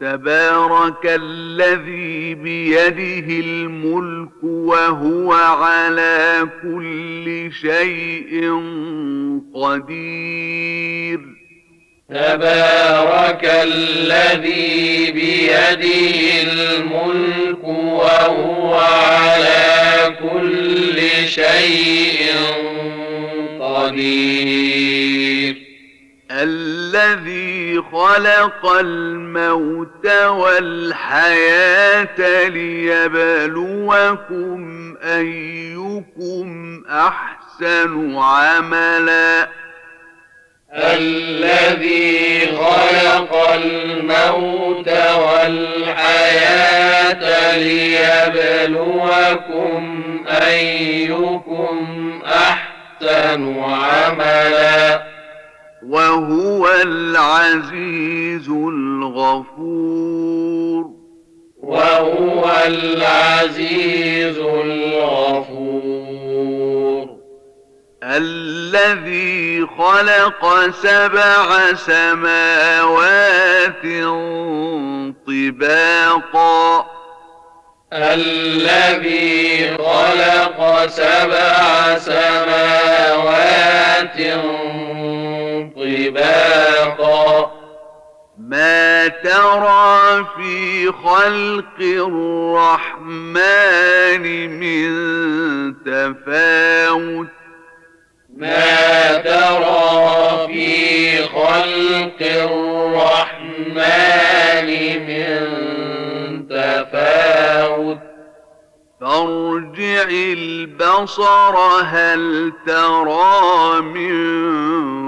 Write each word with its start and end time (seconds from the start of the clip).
تبارك 0.00 1.04
الذي 1.04 2.34
بيده 2.34 3.28
الملك 3.46 4.44
وهو 4.44 5.32
على 5.32 6.48
كل 6.62 7.50
شيء 7.60 8.52
قدير. 9.54 11.20
تبارك 12.08 13.44
الذي 13.44 15.12
بيده 15.12 15.82
الملك 16.52 17.64
وهو 17.64 18.74
على 18.74 20.14
كل 20.22 21.28
شيء 21.28 22.32
قدير. 23.60 25.07
الذي 26.42 27.82
خلق 27.92 28.72
الموت 28.80 30.06
والحياة 30.26 31.68
ليبلوكم 32.48 33.88
أيكم 35.02 36.82
أحسن 36.90 38.16
عملا. 38.18 39.48
الذي 40.72 42.46
خلق 42.46 43.52
الموت 43.54 44.88
والحياة 45.18 46.38
ليبلوكم 47.56 49.04
أيكم 50.28 52.22
أحسن 52.26 53.58
عملا. 53.58 55.07
وهو 55.82 56.68
العزيز 56.82 58.48
الغفور. 58.48 59.38
وهو 61.62 62.52
العزيز 62.66 64.38
الغفور. 64.38 65.58
الذي 68.02 69.66
خلق 69.78 70.70
سبع 70.82 71.74
سماوات 71.74 73.82
طباقا. 75.26 76.86
الذي 77.92 79.76
خلق 79.78 80.86
سبع 80.86 81.98
سماوات 81.98 83.58
طباقا. 85.76 87.52
ما 88.38 89.08
ترى 89.08 90.26
في 90.36 90.92
خلق 90.92 91.78
الرحمن 93.00 93.44
من 94.60 94.88
تفاوت؟ 95.84 97.28
ما 98.36 99.16
ترى 99.16 100.46
في 100.46 101.16
خلق 101.22 102.22
الرحمن 102.22 103.88
من 105.06 105.38
تفاوت؟ 106.48 107.98
فارجع 109.00 110.08
البصر 110.10 111.56
هل 111.82 112.52
ترى 112.66 113.80
من 113.80 115.07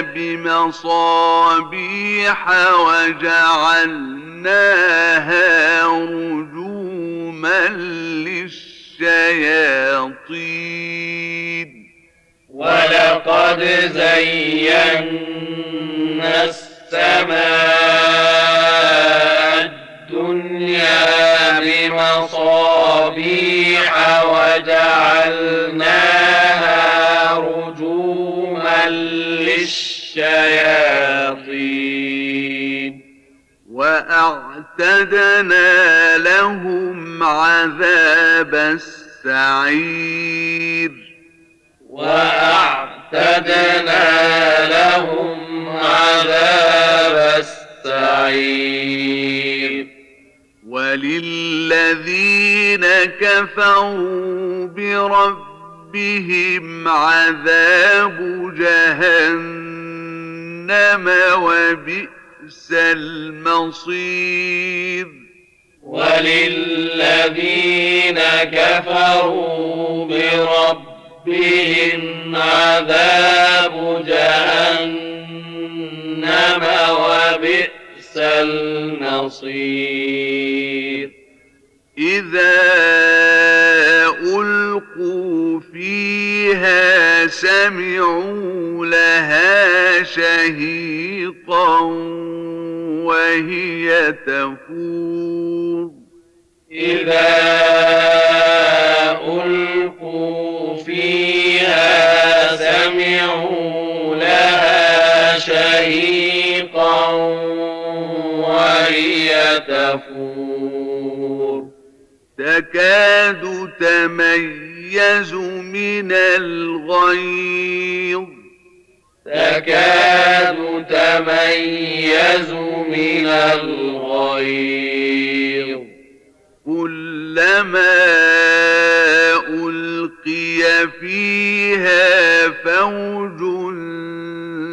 بمصابيح 0.00 2.38
وجعلناها 2.80 4.26
رجوما 5.86 7.68
للشياطين. 7.68 8.64
ولقد 12.54 13.60
زينا 13.94 15.04
السماء 16.44 17.34
الدنيا 20.10 21.60
بمصابيح 21.60 22.64
وجعلناها 24.24 26.23
للشياطين. 28.88 30.14
وأعتدنا 33.70 35.58
لهم 36.18 37.22
عذاب 37.22 38.54
السعير. 39.24 40.90
وأعتدنا 41.90 43.48
لهم 44.68 45.68
عذاب 45.68 47.44
السعير. 47.84 49.86
وللذين 50.68 52.86
كفروا 53.20 54.66
بربهم 54.66 55.53
عذاب 56.88 58.18
جهنم 58.58 59.84
وبئس 61.36 62.72
المصير 62.72 64.44
وللذين 65.82 67.34
كفروا 68.52 70.06
بربهم 70.06 72.02
عذاب 72.36 74.04
جهنم 74.06 75.04
وبئس 77.00 78.16
المصير 78.16 79.74
إذا 81.98 83.23
بها 86.54 87.26
سمعوا 87.26 88.86
لها 88.86 90.02
شهيقا 90.02 91.80
وهي 93.04 94.12
تفور. 94.26 95.90
إذا 96.72 97.26
ألقوا 99.28 100.76
فيها 100.76 102.56
سمعوا 102.56 104.14
لها 104.14 105.38
شهيقا 105.38 107.12
وهي 108.46 109.60
تفور. 109.68 110.94
تكاد 112.38 113.70
تميز 113.80 114.73
من 115.62 116.12
الغيظ. 116.12 117.54
تكاد 119.24 120.56
تميز 120.88 122.52
من 122.88 123.26
الغيظ. 123.26 124.74
كلما 126.64 127.94
ألقي 129.48 130.88
فيها 131.00 132.48
فوج 132.48 133.40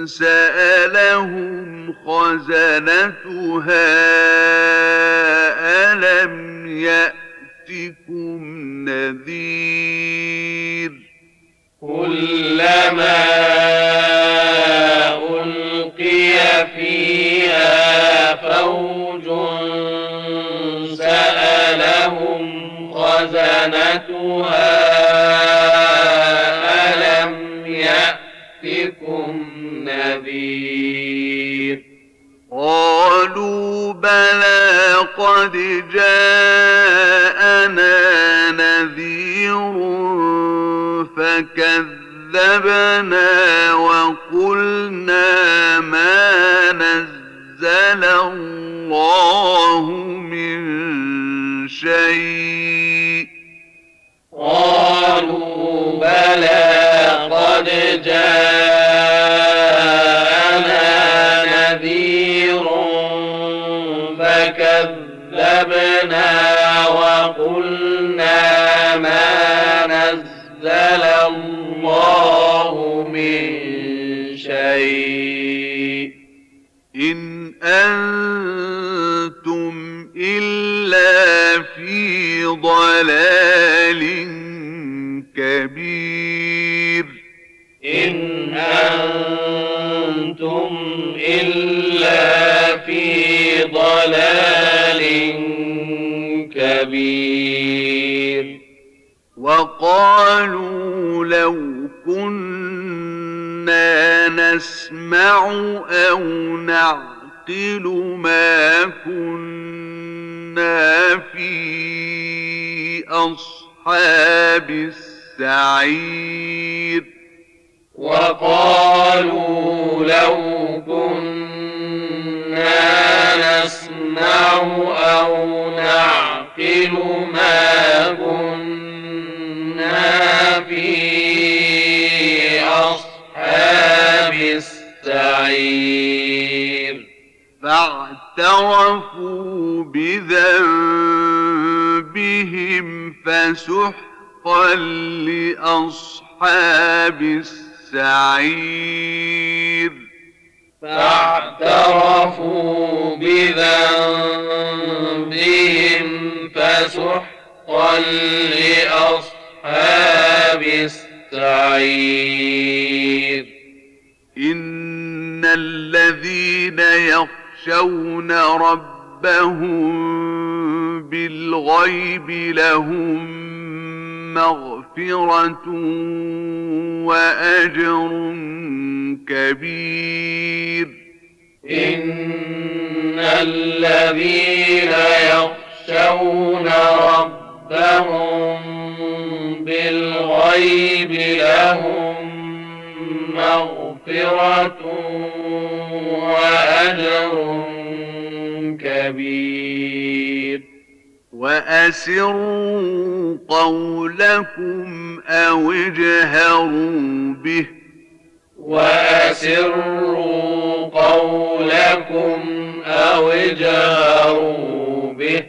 سألهم 0.05 1.93
خزنتها 2.05 3.87
ألم 5.93 6.67
يأتكم 6.67 8.39
نذير 8.89 9.70
كلما 12.01 13.25
ألقي 15.29 16.33
فيها 16.75 18.35
فوج 18.35 19.25
سألهم 20.97 22.43
خزنتها 22.93 24.71
ألم 26.93 27.33
يأتكم 27.65 29.31
نذير 29.85 31.77
قالوا 32.51 33.93
بلى 33.93 34.95
قد 35.17 35.51
جاءنا 35.93 37.71
نذير 38.51 40.00
فكذبنا 42.33 43.29
وقلنا 43.73 45.29
ما 45.79 46.71
نزل 46.71 48.03
الله 48.05 49.89
من 50.17 50.61
شيء 51.67 52.40
الله 71.35 73.07
من 73.13 73.47
شيء. 74.37 76.11
إن 76.95 77.53
أنتم 77.63 79.11
إلا 80.15 81.61
في 81.61 82.43
ضلال 82.45 84.01
كبير. 85.37 87.05
إن 87.85 88.53
أنتم 88.53 89.57
إلا 91.17 92.77
في 92.77 93.13
ضلال 93.63 95.01
كبير. 96.55 98.10
وقالوا 99.41 101.25
لو 101.25 101.89
كنا 102.05 103.47
نسمع 104.27 105.51
أو 105.89 106.23
نعقل 106.57 108.15
ما 108.17 108.83
كنا 109.05 110.81
في 111.33 113.03
أصحاب 113.09 114.69
السعير. 115.39 117.03
وقالوا 117.95 119.25
لو 120.05 120.37
كنا 120.85 121.81
نسمع 123.65 124.53
أو 124.97 125.69
نعقل 125.75 126.91
ما 127.33 127.70
فاعترفوا 138.37 139.83
بذنبهم 139.83 140.35
فسحقا 143.25 144.75
لأصحاب 145.55 147.21
السعير. 147.21 148.51
فاعترفوا 150.81 151.97
بذنبهم 153.17 153.69
فسحقا 156.55 157.99
لأصحاب 158.89 159.81
السعير. 160.63 162.21
إن 164.37 165.45
الذين 165.45 166.79
يخشون 167.67 168.31
ربهم 168.31 169.91
بالغيب 171.09 172.29
لهم 172.29 173.41
مغفرة 174.33 175.67
وأجر 177.05 178.09
كبير. 179.27 180.87
إن 181.71 183.19
الذين 183.19 184.93
يخشون 185.31 186.69
ربهم 187.17 188.61
بالغيب 189.65 191.11
لهم 191.11 192.15
مغفرة 193.35 193.80
وأجر 196.21 197.63
كبير. 198.79 200.61
وأسروا 201.33 203.37
قولكم 203.47 205.19
أو 205.27 205.71
اجهروا 205.71 207.33
به. 207.33 207.65
وأسروا 208.57 210.05
قولكم 210.85 212.41
أو 212.85 213.29
اجهروا 213.29 215.13
به. 215.13 215.43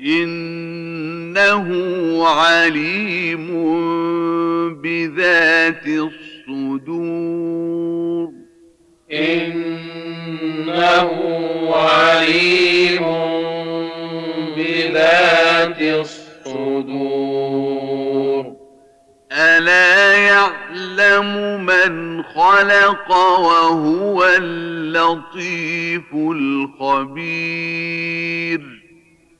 إنه 0.00 1.68
عليم 2.28 3.50
بذات 4.82 5.86
الصدور. 6.88 8.32
إنه 9.12 11.10
عليم 11.74 13.04
بذات 14.56 15.80
الصدور. 15.80 17.00
ألا 19.32 20.12
يعلم 20.14 21.60
من 21.64 22.22
خلق 22.22 23.10
وهو 23.10 24.24
اللطيف 24.24 26.14
الخبير. 26.14 27.60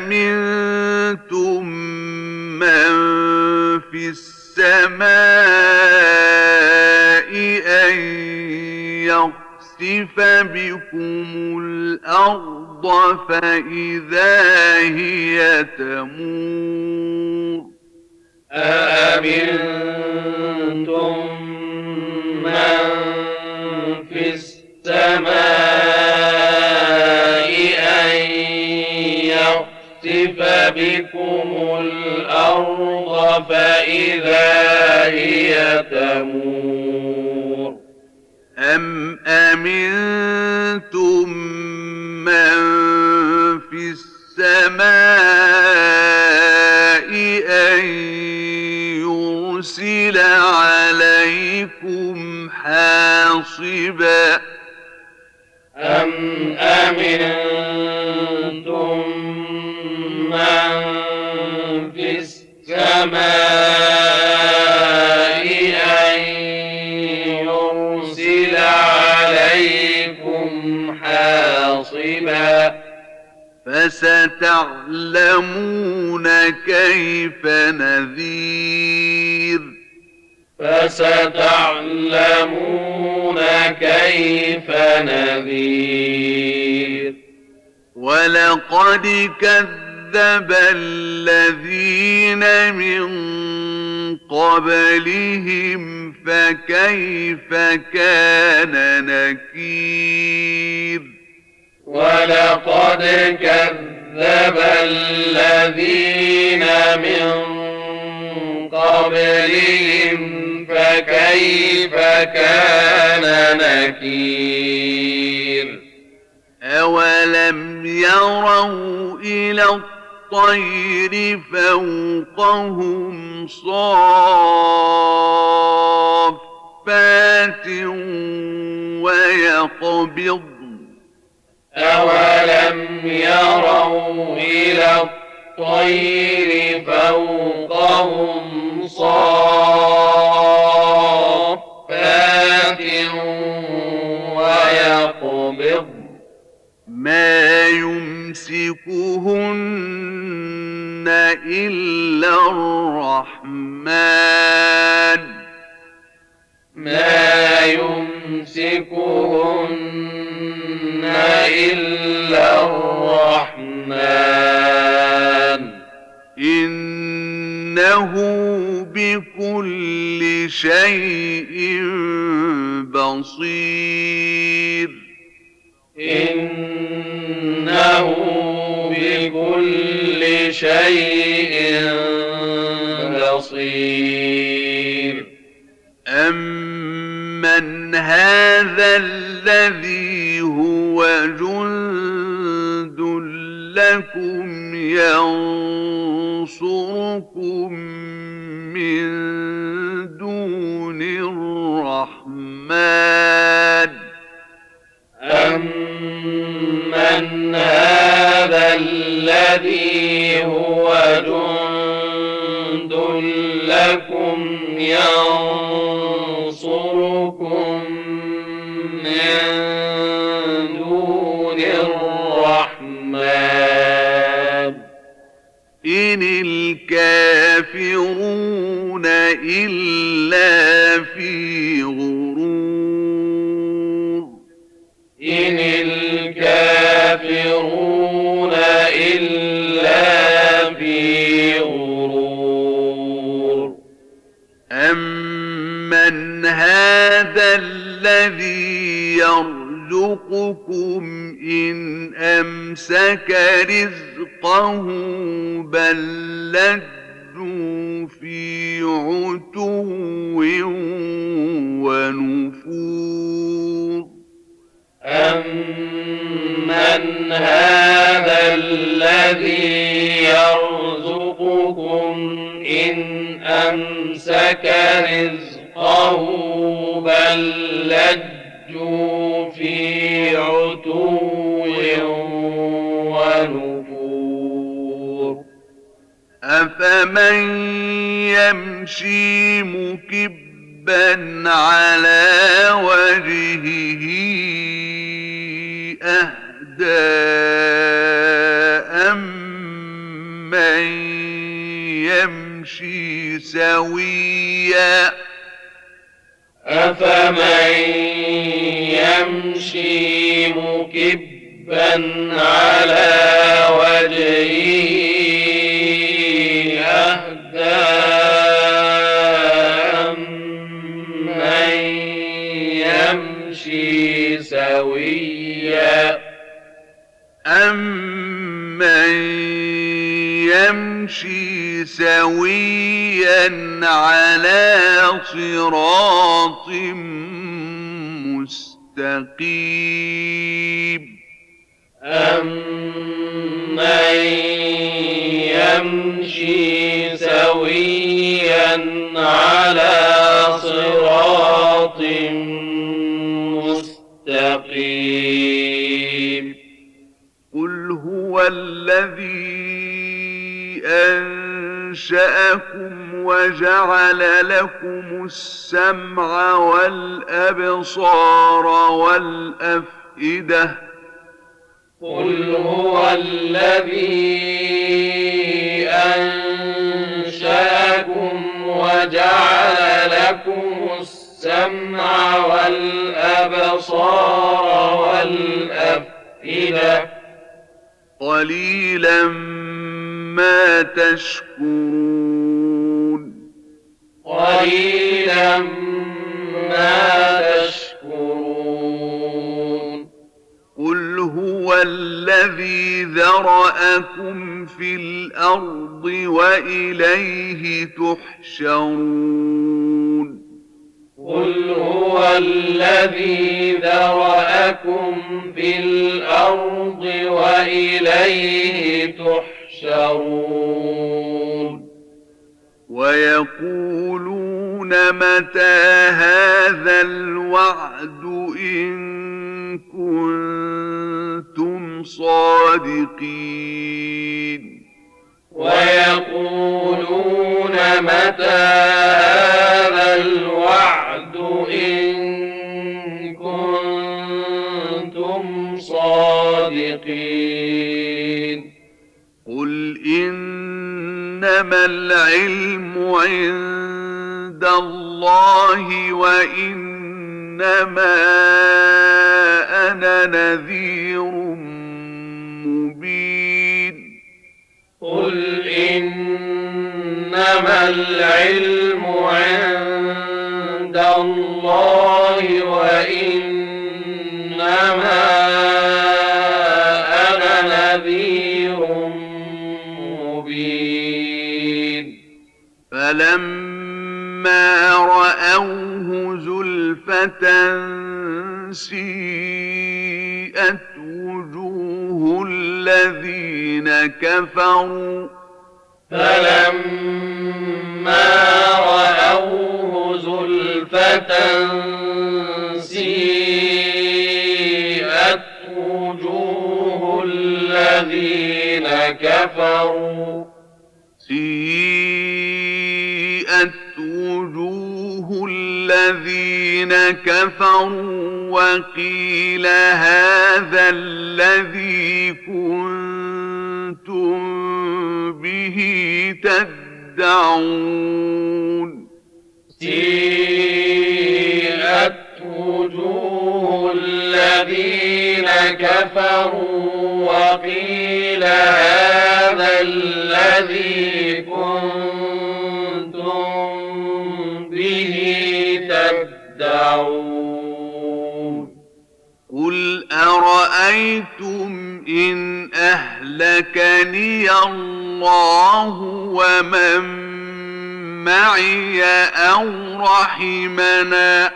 أأمنتم 0.00 1.66
من 2.58 2.90
في 3.80 4.08
السماء 4.08 5.00
أن 7.66 7.98
يخسف 9.04 10.16
بكم 10.42 11.58
الأرض 11.62 12.84
فإذا 13.28 14.78
هي 14.78 15.64
تمور. 15.78 17.70
أأمنتم 18.52 19.70
من 22.44 22.78
في 24.08 24.34
السماء 24.34 25.69
بكم 30.68 31.78
الأرض 31.80 33.44
فإذا 33.48 35.04
هي 35.04 35.84
تمور. 35.90 37.76
أم 38.58 39.18
أمنتم 39.26 41.28
من 42.24 42.60
في 43.70 43.90
السماء 43.90 44.80
أن 47.46 47.84
يرسل 49.00 50.18
عليكم 50.18 52.16
حاصبا؟ 52.50 54.40
أم 55.76 56.12
أمنتم 56.58 57.90
من 60.30 61.92
في 61.92 62.18
السماء 62.18 63.20
أن 66.06 66.20
يرسل 67.46 68.54
عليكم 68.56 70.48
حاصبا 71.02 72.54
فستعلمون 73.66 75.06
كيف 76.66 77.46
نذير. 77.80 79.60
فستعلمون 80.58 81.30
كيف 83.80 84.70
نذير. 85.00 86.00
ولقد 87.96 89.30
كذب 89.40 89.89
الذين 90.72 92.44
من 92.74 93.10
قبلهم 94.16 96.12
فكيف 96.26 97.54
كان 97.94 99.04
نكير؟ 99.06 101.02
ولقد 101.86 103.02
كذب 103.42 104.58
الذين 104.82 106.64
من 107.02 107.28
قبلهم 108.68 110.20
فكيف 110.66 111.94
كان 112.34 113.58
نكير؟ 113.58 114.90
أولم 116.62 117.86
يروا 117.86 119.18
إلى 119.18 119.80
الطير 120.32 121.40
فوقهم 121.52 123.14
صافات 123.48 124.86
ويقبضن 129.02 130.40
أولم 131.74 133.00
يروا 133.04 134.36
إلى 134.36 135.02
الطير 135.02 136.50
فوقهم 136.84 138.44
صافات 138.88 139.60
ويقبض. 144.36 145.86
ما 146.88 147.66
يمسكهن 148.30 151.04
إلا 151.46 152.50
الرحمن. 152.50 153.90
ما 156.76 157.60
يمسكهن 157.60 158.96
إلا 161.48 162.66
الرحمن. 162.66 164.00
إنه 166.38 168.12
بكل 168.94 170.46
شيء 170.50 171.82
بصير. 172.82 174.90
شيء 180.60 181.56
بصير. 183.36 185.14
أمن 186.08 187.94
هذا 187.94 188.96
الذي 188.96 190.40
هو 190.40 191.06
جند 191.26 193.00
لكم 193.78 194.74
ينصركم 196.34 197.72
من 198.74 199.06
دون 200.16 201.02
الرحمن. 201.02 202.40
أمن 205.22 205.80
هذا 207.54 208.74
الذي 208.74 209.89
لكم 214.94 215.29
هذا 247.30 247.54
الذي 247.62 249.16
يرزقكم 249.16 251.02
إن 251.42 252.14
أمسك 252.14 253.36
رزقه 253.70 254.82
بل 255.62 255.96
لجوا 256.52 258.06
في 258.20 258.82
عتو 258.82 259.84
ونفور. 262.66 264.06
أمن 265.04 265.72
هذا 267.32 268.54
الذي 268.54 270.24
يرزقكم 270.24 272.14
إن 272.66 272.98
أمسك 273.42 274.74
رزقه 275.10 275.59
بل 277.00 277.40
لجوا 277.88 279.50
في 279.50 280.36
عتو 280.36 281.18
ونفور 283.70 285.44
أفمن 286.44 287.34
يمشي 288.30 289.62
مكبا 289.62 291.50
على 291.50 292.26
وجهه 292.74 294.04
أهدى 296.02 297.10
أمن 299.10 300.82
يمشي 302.06 303.38
سويا 303.38 305.29
أفمن 306.70 307.72
يمشي 308.96 310.48
مكبا 310.48 311.92
على 312.40 313.08
وجهه 313.70 314.70
سويا. 324.50 326.18
أمن 327.46 328.80
يمشي 330.50 331.84
سويا 331.84 333.46
على 333.82 335.00
صراط 335.24 336.68
مستقيم. 338.98 341.02
أمن 342.02 343.78
يمشي 345.54 347.16
سويا 347.16 348.72
على 349.16 349.96
صراط 350.62 352.00
مستقيم. 354.30 356.54
قل 357.54 357.74
هو 358.04 358.34
الذي 358.46 359.59
أنشأكم 361.90 363.14
وجعل 363.24 364.48
لكم 364.48 365.24
السمع 365.24 366.54
والأبصار 366.54 368.66
والأفئدة 368.90 370.76
قل 372.02 372.56
هو 372.56 373.08
الذي 373.10 374.40
أنشأكم 377.20 378.66
وجعل 378.66 380.10
لكم 380.10 380.88
السمع 381.00 382.36
والأبصار 382.46 384.20
والأفئدة 385.00 387.10
قليلا 388.20 389.22
ما 390.36 390.82
تشكرون. 390.82 392.20
قليلا 394.24 395.58
ما 396.68 397.40
تشكرون. 397.40 398.50
قل 400.78 401.18
هو 401.18 401.82
الذي 401.82 403.04
ذرأكم 403.04 404.66
في 404.66 404.94
الأرض 404.94 406.04
وإليه 406.04 407.84
تحشرون. 407.84 409.30
قل 411.26 411.70
هو 411.70 412.28
الذي 412.38 413.72
ذرأكم 413.82 415.20
في 415.54 415.78
الأرض 415.78 417.04
وإليه 417.26 419.06
تحشرون. 419.06 419.49
ويقولون 422.88 424.88
متى 425.12 426.08
هذا 426.10 427.00
الوعد 427.00 428.24
إن 428.58 429.78
كنتم 429.78 431.80
صادقين؟ 432.04 433.20
ويقولون 435.52 437.20
متى 438.00 438.60
هذا 439.24 440.16
الوعد 440.16 441.36
إن 441.70 442.16
كنتم 443.34 445.42
صادقين؟ 445.78 447.39
إنما 450.28 451.84
العلم 451.84 453.14
عند 453.14 454.64
الله 454.64 456.12
وإنما 456.12 457.60
أنا 459.90 460.26
نذير 460.26 461.22
مبين. 462.66 463.94
قل 465.00 465.60
إنما 465.88 466.28
العلم 467.88 469.04
عند 469.06 470.96
الله 470.96 472.64
وإنما 472.64 473.70
زلفة 487.20 488.72
سيئت 488.72 490.80
وجوه 490.98 492.46
الذين 492.48 494.06
كفروا 494.06 495.28
فلما 496.10 497.58
رأوه 498.78 500.16
زلفة 500.16 501.30
سيئت 502.80 504.20
وجوه 505.76 507.24
الذين 507.24 508.86
كفروا 509.20 510.44
سيئت 511.18 512.29
الذين 515.90 516.92
كفروا 517.10 518.50
وقيل 518.50 519.66
هذا 519.66 520.88
الذي 520.90 522.32
كنتم 522.46 522.90
به 525.32 525.76
تدعون؟ 527.16 528.20
سيئت 529.68 529.90
وجوه 532.46 533.92
الذين 533.94 535.48
كفروا 535.78 537.30
وقيل 537.32 538.44
هذا 538.44 539.80
الذي 539.80 541.42
كنتم 541.42 542.39
تدعون 546.90 548.80
قل 549.52 550.06
أرأيتم 550.12 552.02
إن 552.08 552.70
أهلكني 552.74 554.50
الله 554.50 555.88
ومن 556.32 557.00
معي 558.24 559.04
أو 559.28 559.66
رحمنا؟ 560.00 561.50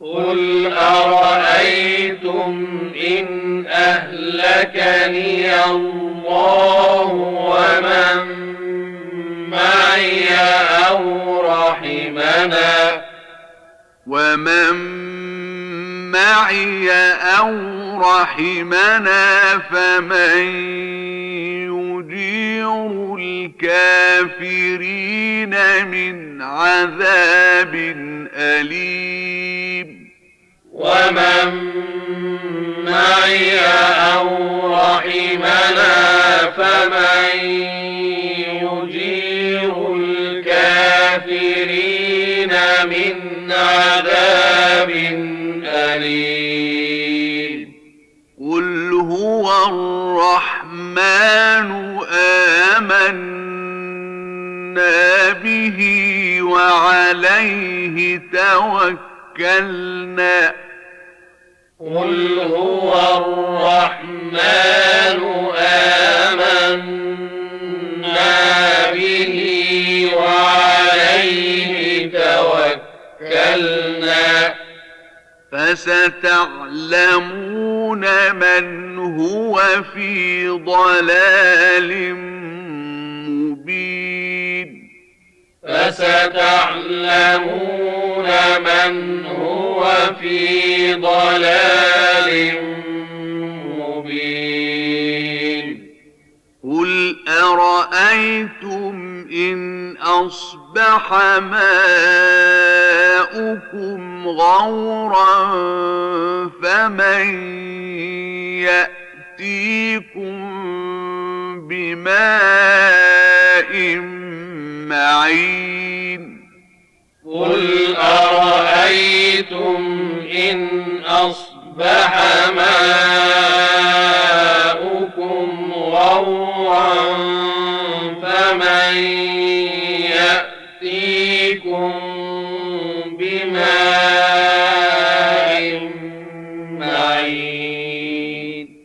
قل 0.00 0.72
أرأيتم 0.72 2.68
إن 3.08 3.66
أهلكني 3.68 5.64
الله 5.64 7.12
ومن 7.52 8.32
معي 9.50 10.28
أو 10.88 11.40
رحمنا؟ 11.40 13.11
ومن 14.06 14.74
معي 16.10 16.90
أو 17.38 17.50
رحمنا 18.00 19.58
فمن 19.58 20.42
يجير 21.72 23.16
الكافرين 24.34 24.70
من 25.86 26.42
عذاب 26.42 27.74
أليم 28.34 30.10
ومن 30.72 31.72
معي 32.84 33.60
أو 34.14 34.28
رحمنا 34.74 35.92
فمن 36.56 37.52
من 42.84 43.52
عذاب 43.52 44.90
أليم. 45.64 47.72
قل 48.40 48.90
هو 48.92 49.66
الرحمن 49.66 51.70
آمنا 52.76 53.62
به 55.32 55.80
وعليه 56.42 58.20
توكلنا. 59.38 60.54
قل 61.80 62.38
هو 62.38 62.94
الرحمن 63.16 65.18
آمنا 65.56 67.01
فستعلمون 75.74 76.84
من 78.34 78.98
هو 78.98 79.62
في 79.94 80.48
ضلال 80.48 82.14
مبين. 83.28 84.88
فستعلمون 85.68 86.10
من 88.60 89.26
هو 89.26 89.84
في 90.20 90.94
ضلال 90.94 92.54
مبين. 93.78 94.82
قل 96.64 97.16
أرأيتم 97.28 98.94
إن 99.32 99.96
أصبح 99.96 101.12
ماؤكم 103.32 104.28
غورا 104.28 105.52
فمن 106.62 107.26
يأتيكم 108.60 110.38
بماء 111.68 112.12
معين 114.88 116.22
قل 117.26 117.96
أرأيتم 117.96 119.80
إن 120.34 120.68
أصبح 121.06 122.24
ماؤكم 122.56 123.71